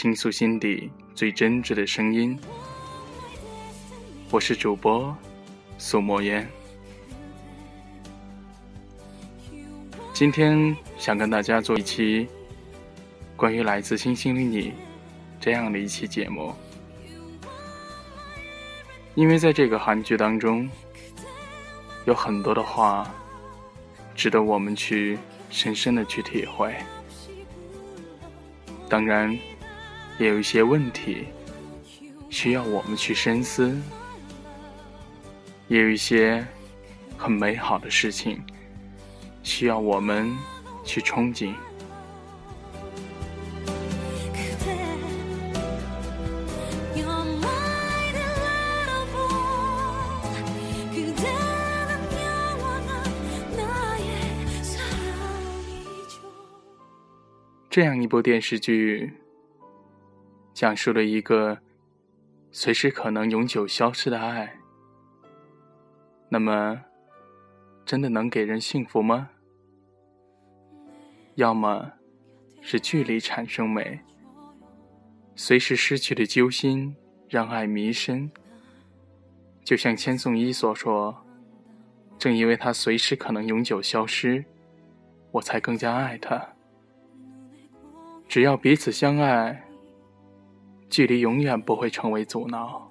[0.00, 2.34] 倾诉心底最真挚的声音，
[4.30, 5.14] 我是主播
[5.76, 6.48] 苏墨烟。
[10.14, 12.26] 今天想跟大家做一期
[13.36, 14.72] 关于来自星星的你
[15.38, 16.54] 这样的一期节目，
[19.14, 20.66] 因为在这个韩剧当中，
[22.06, 23.06] 有很多的话
[24.14, 25.18] 值得我们去
[25.50, 26.74] 深深的去体会。
[28.88, 29.38] 当然。
[30.20, 31.28] 也有一些问题
[32.28, 33.74] 需要我们去深思，
[35.66, 36.46] 也有一些
[37.16, 38.44] 很美好的事情
[39.42, 40.30] 需要我们
[40.84, 41.54] 去憧憬。
[57.70, 59.10] 这样一部电视剧。
[60.52, 61.58] 讲述了一个
[62.52, 64.58] 随时可能永久消失的爱，
[66.28, 66.82] 那么，
[67.86, 69.30] 真的能给人幸福吗？
[71.36, 71.92] 要么
[72.60, 74.00] 是距离产生美，
[75.34, 76.94] 随时失去的揪心
[77.28, 78.30] 让爱弥深。
[79.64, 81.24] 就像千颂伊所说
[82.18, 84.44] ：“正因为他随时可能永久消失，
[85.30, 86.54] 我才更加爱他。
[88.28, 89.64] 只要彼此相爱。”
[90.90, 92.90] 距离永远不会成为阻挠，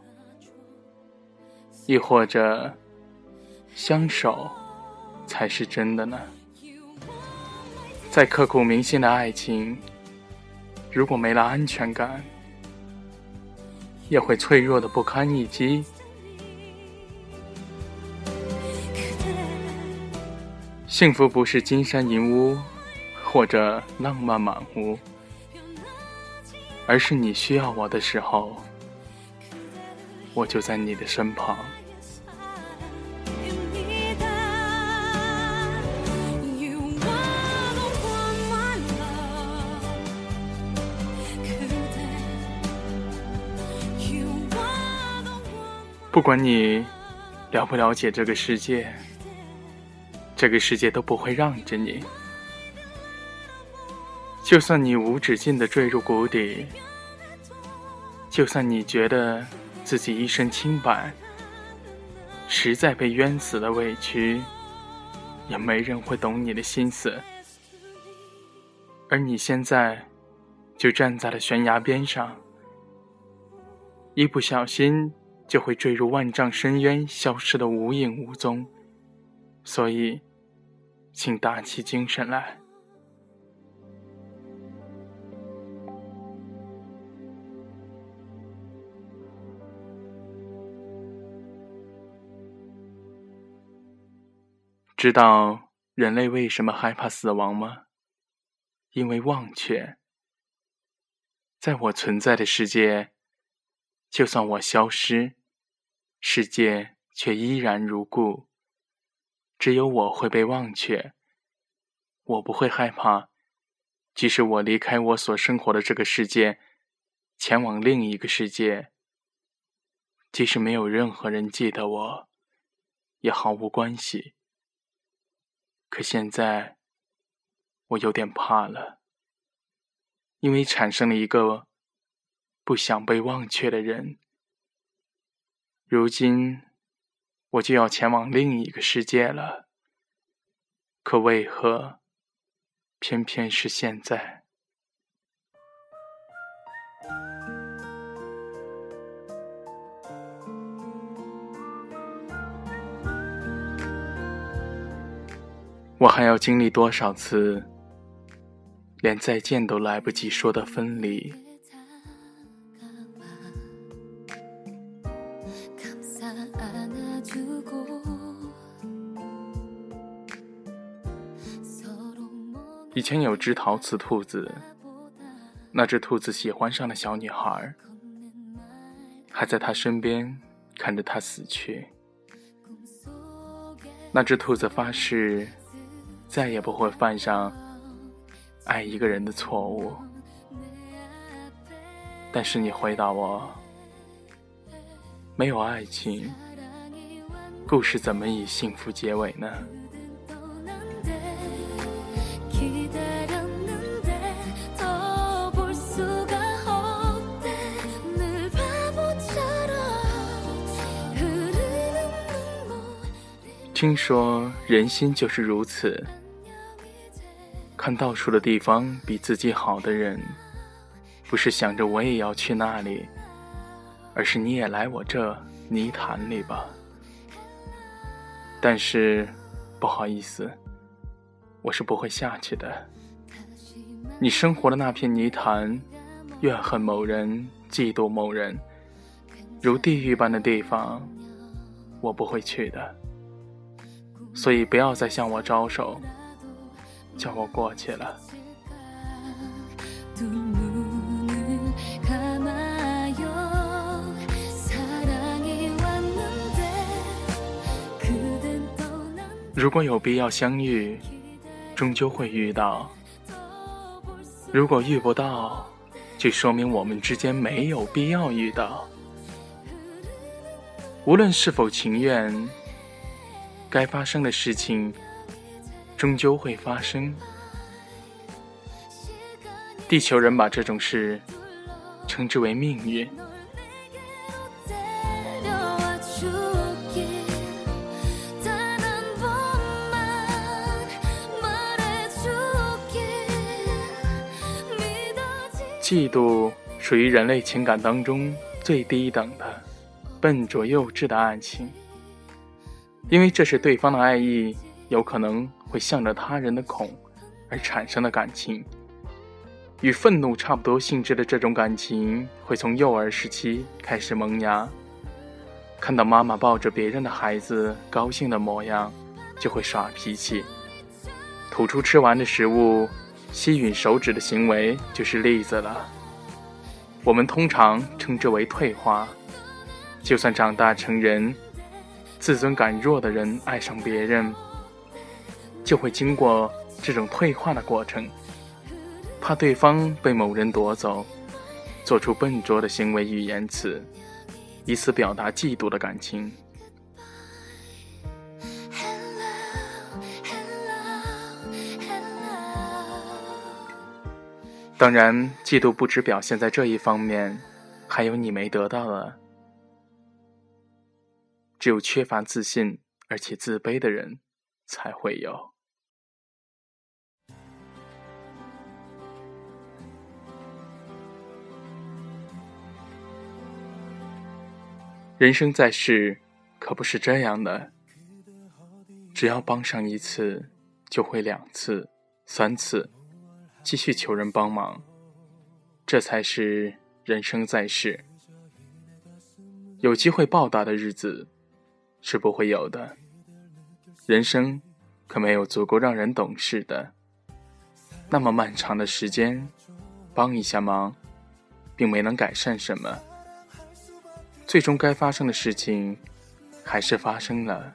[1.85, 2.73] 亦或者
[3.75, 4.49] 相守
[5.27, 6.17] 才是真的呢？
[8.09, 9.77] 再刻骨铭心的爱情，
[10.89, 12.23] 如果没了安全感，
[14.07, 15.83] 也会脆弱的不堪一击。
[20.87, 22.57] 幸福不是金山银屋，
[23.23, 24.97] 或者浪漫满屋。
[26.89, 28.57] 而是你需要我的时候，
[30.33, 31.55] 我就在你的身旁。
[46.11, 46.83] 不管你
[47.51, 48.91] 了不了解这个世界，
[50.35, 52.03] 这个世界都不会让着你。
[54.49, 56.65] 就算你无止境的坠入谷底，
[58.31, 59.45] 就算你觉得
[59.83, 61.13] 自己一身清白，
[62.47, 64.41] 实在被冤死的委屈，
[65.49, 67.13] 也没人会懂你的心思。
[69.07, 70.03] 而你现在
[70.75, 72.35] 就站在了悬崖边上，
[74.15, 75.13] 一不小心
[75.47, 78.65] 就会坠入万丈深渊，消失的无影无踪。
[79.63, 80.19] 所以，
[81.13, 82.58] 请打起精神来。
[94.99, 97.85] 知道人类为什么害怕死亡吗？
[98.91, 99.97] 因为忘却。
[101.57, 103.13] 在我存在的世界，
[104.09, 105.37] 就算我消失，
[106.19, 108.49] 世界却依然如故。
[109.57, 111.13] 只有我会被忘却。
[112.23, 113.29] 我不会害怕，
[114.13, 116.59] 即使我离开我所生活的这个世界，
[117.37, 118.91] 前往另一个世界。
[120.33, 122.29] 即使没有任何人记得我，
[123.19, 124.35] 也毫无关系。
[125.89, 126.77] 可现在，
[127.87, 129.01] 我有点怕了，
[130.39, 131.67] 因为产生了一个
[132.63, 134.19] 不想被忘却的人。
[135.85, 136.61] 如今，
[137.49, 139.67] 我就要前往另一个世界了。
[141.01, 141.99] 可为何，
[142.99, 144.38] 偏偏是现在？
[155.99, 157.61] 我还要经历多少次
[159.01, 161.33] 连再见都来不及说的分离？
[172.95, 174.49] 以前有只陶瓷兔子，
[175.71, 177.73] 那只兔子喜欢上了小女孩，
[179.29, 180.37] 还在她身边
[180.77, 181.87] 看着她死去。
[184.11, 185.47] 那只兔子发誓，
[186.29, 187.51] 再也不会犯上
[188.65, 189.91] 爱一个人的错误。
[192.31, 193.49] 但是你回答我，
[195.35, 196.31] 没有爱情，
[197.67, 199.51] 故事怎么以幸福结尾呢？
[213.73, 216.05] 听说人心就是如此，
[217.79, 220.19] 看到处的地方比自己好的人，
[221.29, 223.05] 不是想着我也要去那里，
[224.13, 225.33] 而是你也来我这
[225.69, 226.65] 泥潭里吧。
[228.59, 229.25] 但是
[229.79, 230.51] 不好意思，
[231.61, 232.69] 我是不会下去的。
[234.19, 235.79] 你生活的那片泥潭，
[236.41, 238.59] 怨恨某人，嫉妒某人，
[239.61, 241.01] 如地狱般的地方，
[242.01, 242.95] 我不会去的。
[244.33, 245.97] 所以不要再向我招手，
[247.19, 248.17] 叫我过去了。
[259.53, 260.97] 如果有必要相遇，
[261.75, 262.87] 终究会遇到；
[264.53, 265.67] 如果遇不到，
[266.17, 268.87] 就说明我们之间没有必要遇到。
[271.05, 272.49] 无论是否情愿。
[273.71, 274.91] 该发生的事情，
[275.99, 277.13] 终究会发生。
[279.89, 281.19] 地球人把这种事
[282.07, 283.05] 称之为命运。
[295.81, 299.61] 嫉妒属于人类情感当中最低等的、
[300.21, 301.69] 笨拙幼稚的爱情。
[303.09, 304.55] 因为这是对方的爱意，
[304.87, 306.91] 有可能会向着他人的恐
[307.47, 308.65] 而产生的感情，
[309.81, 314.67] 与愤怒差不多性质的这种感情，会从幼儿时期开始萌芽。
[315.79, 318.91] 看到妈妈抱着别人的孩子高兴的模样，
[319.39, 320.43] 就会耍脾气，
[321.51, 322.89] 吐出吃完的食物，
[323.31, 325.87] 吸吮手指的行为就是例子了。
[327.03, 329.07] 我们通常称之为退化。
[330.01, 331.33] 就算长大成人。
[332.19, 334.35] 自尊感弱的人爱上别人，
[335.69, 336.51] 就会经过
[336.81, 338.09] 这种退化的过程，
[339.21, 341.05] 怕对方被某人夺走，
[341.85, 343.79] 做出笨拙的行为与言辞，
[344.65, 346.31] 以此表达嫉妒的感情。
[354.75, 357.39] 当然，嫉妒不只表现在这一方面，
[357.87, 359.19] 还有你没得到的。
[361.59, 364.19] 只有缺乏自信而且自卑的人
[364.65, 365.53] 才会有。
[375.19, 376.17] 人生在世，
[376.59, 377.71] 可不是这样的。
[379.13, 380.49] 只要帮上一次，
[380.89, 381.89] 就会两次、
[382.25, 382.89] 三次，
[383.61, 384.81] 继续求人帮忙，
[385.85, 386.73] 这才是
[387.03, 388.03] 人生在世。
[389.79, 391.27] 有机会报答的日子。
[392.01, 392.95] 是不会有的。
[394.05, 394.61] 人生
[395.05, 396.93] 可没有足够让人懂事的
[398.09, 399.45] 那么漫长的时间，
[400.15, 400.95] 帮一下忙，
[401.75, 402.97] 并没能改善什么。
[404.49, 405.95] 最终该发生的事情
[406.63, 407.71] 还是发生了，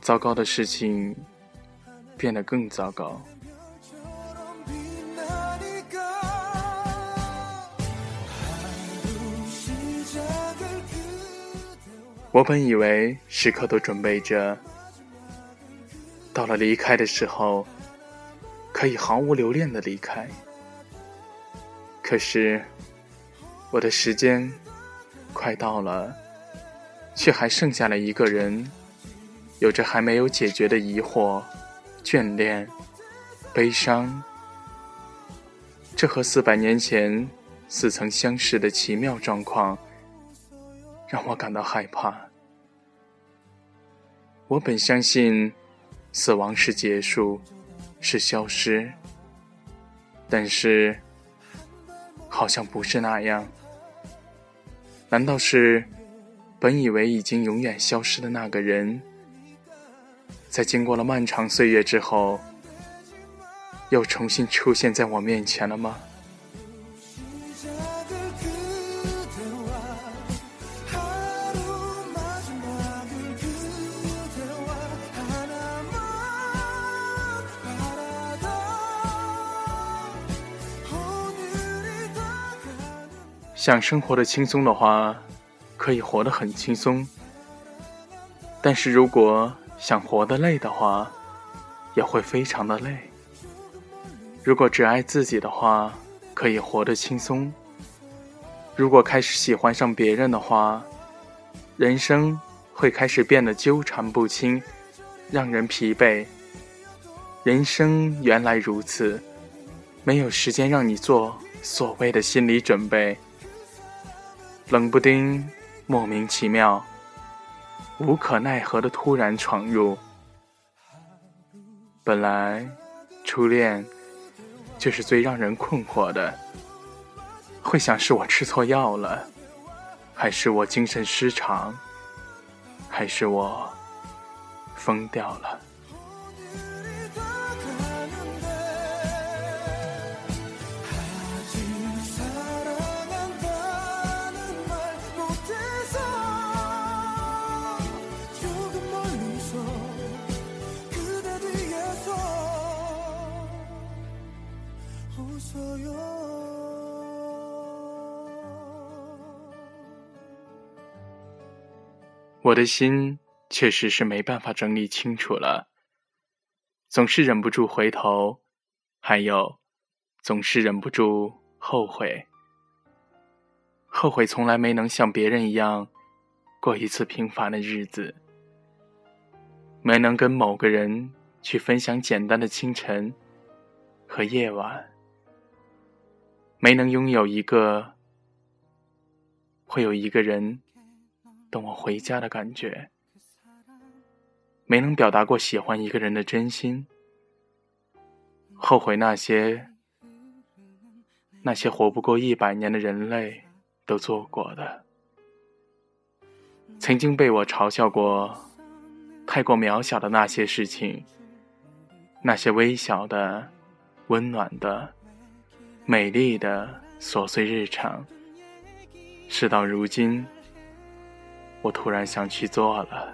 [0.00, 1.14] 糟糕的事情
[2.16, 3.22] 变得更糟糕。
[12.32, 14.58] 我本以为时刻都准备着，
[16.34, 17.64] 到了离开的时候，
[18.72, 20.28] 可以毫无留恋的离开。
[22.02, 22.60] 可是，
[23.70, 24.52] 我的时间
[25.32, 26.14] 快到了，
[27.14, 28.70] 却还剩下了一个人，
[29.58, 31.42] 有着还没有解决的疑惑、
[32.04, 32.68] 眷恋、
[33.52, 34.22] 悲伤。
[35.96, 37.28] 这和四百年前
[37.68, 39.78] 似曾相识的奇妙状况。
[41.08, 42.18] 让我感到害怕。
[44.48, 45.52] 我本相信，
[46.10, 47.38] 死亡是结束，
[48.00, 48.90] 是消失。
[50.26, 50.98] 但是，
[52.30, 53.46] 好像不是那样。
[55.12, 55.84] 难道是
[56.58, 58.98] 本以为已经永远消失的那个人，
[60.48, 62.40] 在经过了漫长岁月之后，
[63.90, 65.98] 又重新出现在我面前了吗？
[83.62, 85.16] 想生活的轻松的话，
[85.76, 87.06] 可以活得很轻松；
[88.60, 91.08] 但是如果想活得累的话，
[91.94, 92.98] 也会非常的累。
[94.42, 95.94] 如果只爱自己的话，
[96.34, 97.52] 可以活得轻松；
[98.74, 100.82] 如果开始喜欢上别人的话，
[101.76, 102.36] 人生
[102.74, 104.60] 会开始变得纠缠不清，
[105.30, 106.26] 让人疲惫。
[107.44, 109.22] 人生原来如此，
[110.02, 113.16] 没有时间让你做所谓的心理准备。
[114.72, 115.46] 冷不丁，
[115.86, 116.82] 莫名其妙，
[117.98, 119.98] 无可奈何的突然闯入。
[122.02, 122.66] 本来，
[123.22, 123.84] 初恋
[124.78, 126.32] 就是最让人困惑的，
[127.62, 129.22] 会想是我吃错药了，
[130.14, 131.78] 还是我精神失常，
[132.88, 133.70] 还是我
[134.74, 135.60] 疯掉了。
[162.44, 165.68] 我的心确实是没办法整理清楚了，
[166.88, 168.42] 总是忍不住回头，
[168.98, 169.60] 还有，
[170.20, 172.26] 总是忍不住后悔。
[173.86, 175.86] 后悔从来没能像别人一样
[176.60, 178.16] 过一次平凡的日子，
[179.80, 183.14] 没能跟某个人去分享简单的清晨
[184.08, 184.90] 和夜晚。
[186.58, 187.94] 没能拥有一个，
[189.64, 190.60] 会有一个人
[191.52, 192.88] 等我回家的感觉。
[194.64, 196.86] 没能表达过喜欢一个人的真心，
[198.54, 199.68] 后悔那些
[201.42, 203.42] 那些活不过一百年的人类
[203.84, 204.82] 都做过的。
[206.78, 208.34] 曾经被我嘲笑过，
[209.26, 211.04] 太过渺小的那些事情，
[212.22, 213.46] 那些微小的、
[214.06, 214.90] 温暖的。
[215.84, 218.06] 美丽的琐碎日常，
[219.28, 220.24] 事到如今，
[221.62, 223.08] 我突然想去做了。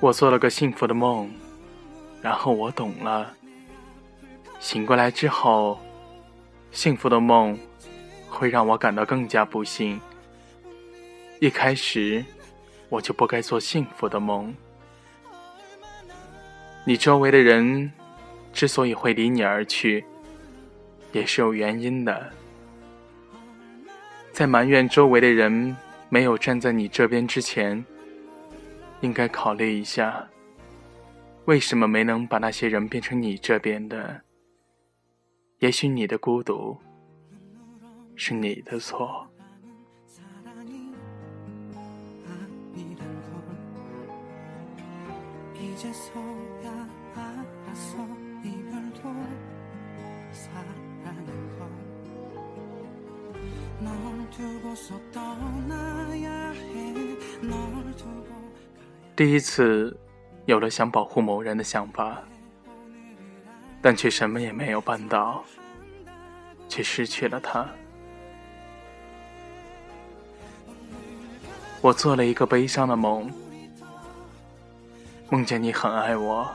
[0.00, 1.28] 我做了个幸福的梦，
[2.22, 3.34] 然后我懂了。
[4.60, 5.76] 醒过来之后，
[6.70, 7.58] 幸福的梦
[8.38, 10.00] 会让我感到更加不幸。
[11.40, 12.24] 一开始，
[12.88, 14.54] 我就不该做幸福的梦。
[16.84, 17.90] 你周围的人
[18.52, 20.04] 之所以会离你而去，
[21.10, 22.32] 也是有原因的。
[24.32, 25.76] 在埋怨周围的人
[26.08, 27.84] 没有站在你这边之前，
[29.00, 30.28] 应该考虑一下，
[31.46, 34.20] 为什么没能把那些人变成你这边的。
[35.58, 36.78] 也许你的孤独
[38.18, 39.24] 是你的错。
[59.14, 59.96] 第一次
[60.46, 62.22] 有了想保护某人的想法。
[63.80, 65.44] 但却什么也没有办到，
[66.68, 67.64] 却失去了他。
[71.88, 73.32] 我做了一个悲伤的梦，
[75.30, 76.46] 梦见你很爱我。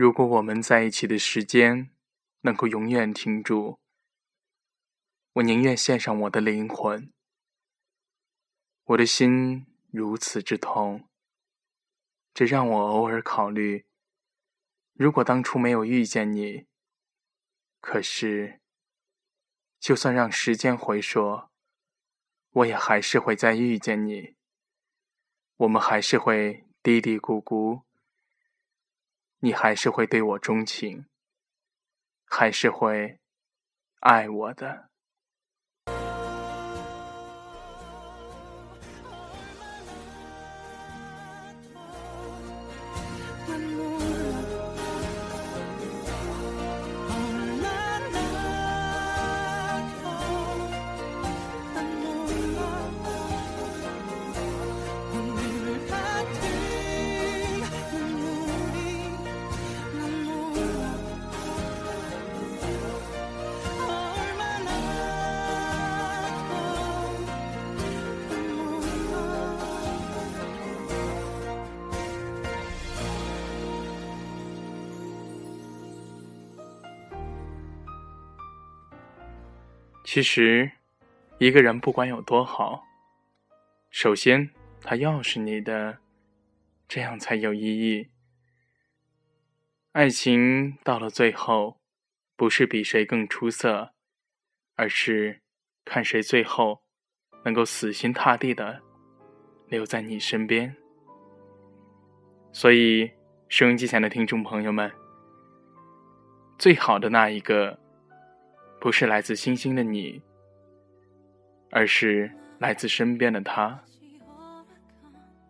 [0.00, 1.90] 如果我们在一起的时间
[2.42, 3.80] 能够永远停住，
[5.32, 7.12] 我宁愿献上我的灵魂。
[8.84, 11.08] 我的心如此之痛，
[12.32, 13.86] 这让我偶尔考虑：
[14.92, 16.68] 如果当初没有遇见你，
[17.80, 18.60] 可是，
[19.80, 21.48] 就算让时间回溯，
[22.50, 24.36] 我也还是会再遇见你。
[25.56, 27.87] 我们还是会嘀嘀咕咕。
[29.40, 31.06] 你还是会对我钟情，
[32.26, 33.20] 还是会
[34.00, 34.87] 爱我的。
[80.18, 80.72] 其实，
[81.38, 82.82] 一个人不管有多好，
[83.88, 85.98] 首先他要是你的，
[86.88, 88.08] 这样才有意义。
[89.92, 91.78] 爱情到了最后，
[92.34, 93.92] 不是比谁更出色，
[94.74, 95.40] 而是
[95.84, 96.82] 看谁最后
[97.44, 98.82] 能够死心塌地的
[99.68, 100.74] 留在你身边。
[102.50, 103.08] 所以，
[103.48, 104.90] 收音机前的听众朋友们，
[106.58, 107.78] 最好的那一个。
[108.80, 110.22] 不是来自星星的你，
[111.70, 112.30] 而是
[112.60, 113.82] 来自身边的他。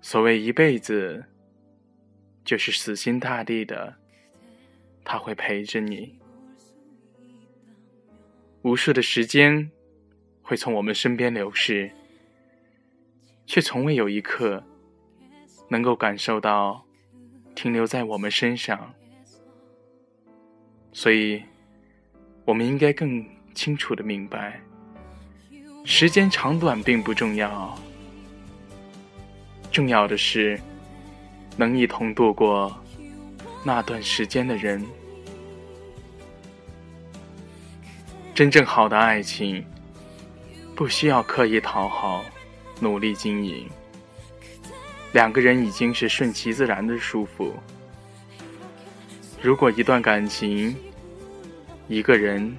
[0.01, 1.27] 所谓一辈子，
[2.43, 3.95] 就是死心塌地的，
[5.05, 6.19] 他会陪着你。
[8.63, 9.71] 无数的时间
[10.41, 11.91] 会从我们身边流逝，
[13.45, 14.65] 却从未有一刻
[15.69, 16.87] 能够感受到
[17.55, 18.95] 停留在我们身上。
[20.93, 21.43] 所以。
[22.49, 24.59] 我们应该更清楚的明白，
[25.85, 27.79] 时间长短并不重要，
[29.71, 30.59] 重要的是
[31.59, 32.75] 能一同度过
[33.63, 34.83] 那段时间的人。
[38.35, 39.63] 真正好的爱情，
[40.75, 42.25] 不需要刻意讨好，
[42.81, 43.69] 努力经营，
[45.13, 47.53] 两个人已经是顺其自然的舒服。
[49.43, 50.75] 如果一段感情，
[51.89, 52.55] 一个人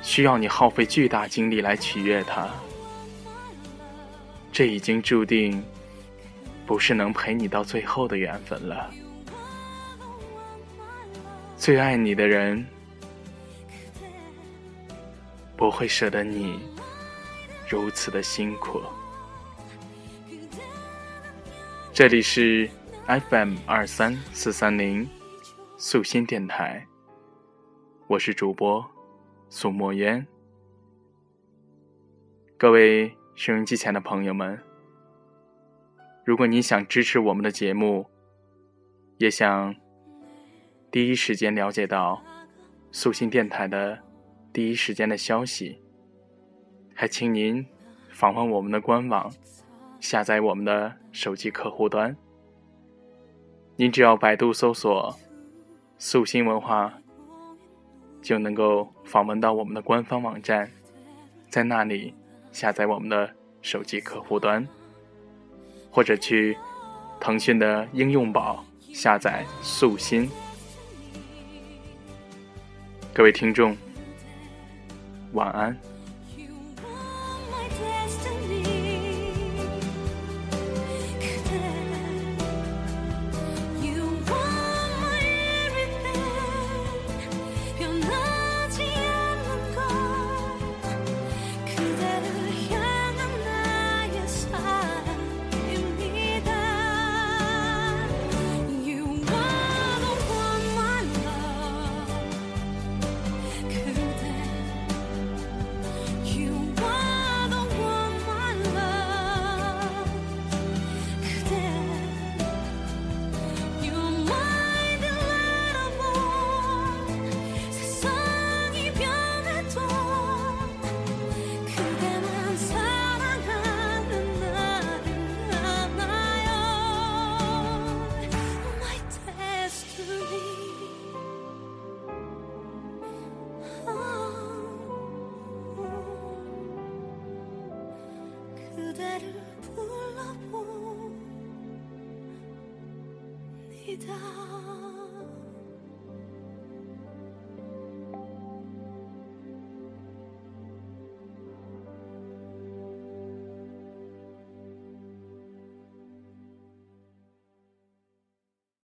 [0.00, 2.48] 需要你耗费巨大精力来取悦他，
[4.50, 5.62] 这已经注定
[6.64, 8.90] 不是能陪你到最后的缘分了。
[11.58, 12.66] 最爱你的人
[15.54, 16.58] 不会舍得你
[17.68, 18.80] 如此的辛苦。
[21.92, 22.70] 这里是
[23.06, 25.06] FM 二三四三零
[25.76, 26.86] 素心电台。
[28.08, 28.88] 我是主播
[29.48, 30.24] 苏墨渊，
[32.56, 34.56] 各位收音机前的朋友们，
[36.24, 38.06] 如果你想支持我们的节目，
[39.18, 39.74] 也想
[40.88, 42.22] 第一时间了解到
[42.92, 43.98] 素心电台的
[44.52, 45.82] 第一时间的消息，
[46.94, 47.66] 还请您
[48.10, 49.28] 访问我们的官网，
[49.98, 52.16] 下载我们的手机客户端。
[53.74, 55.12] 您只要百度搜索
[55.98, 57.00] “素心文化”。
[58.26, 60.68] 就能够访问到我们的官方网站，
[61.48, 62.12] 在那里
[62.50, 63.30] 下载我们的
[63.62, 64.66] 手机客户端，
[65.92, 66.58] 或者去
[67.20, 70.28] 腾讯的应用宝下载素心。
[73.14, 73.76] 各位听众，
[75.32, 75.95] 晚安。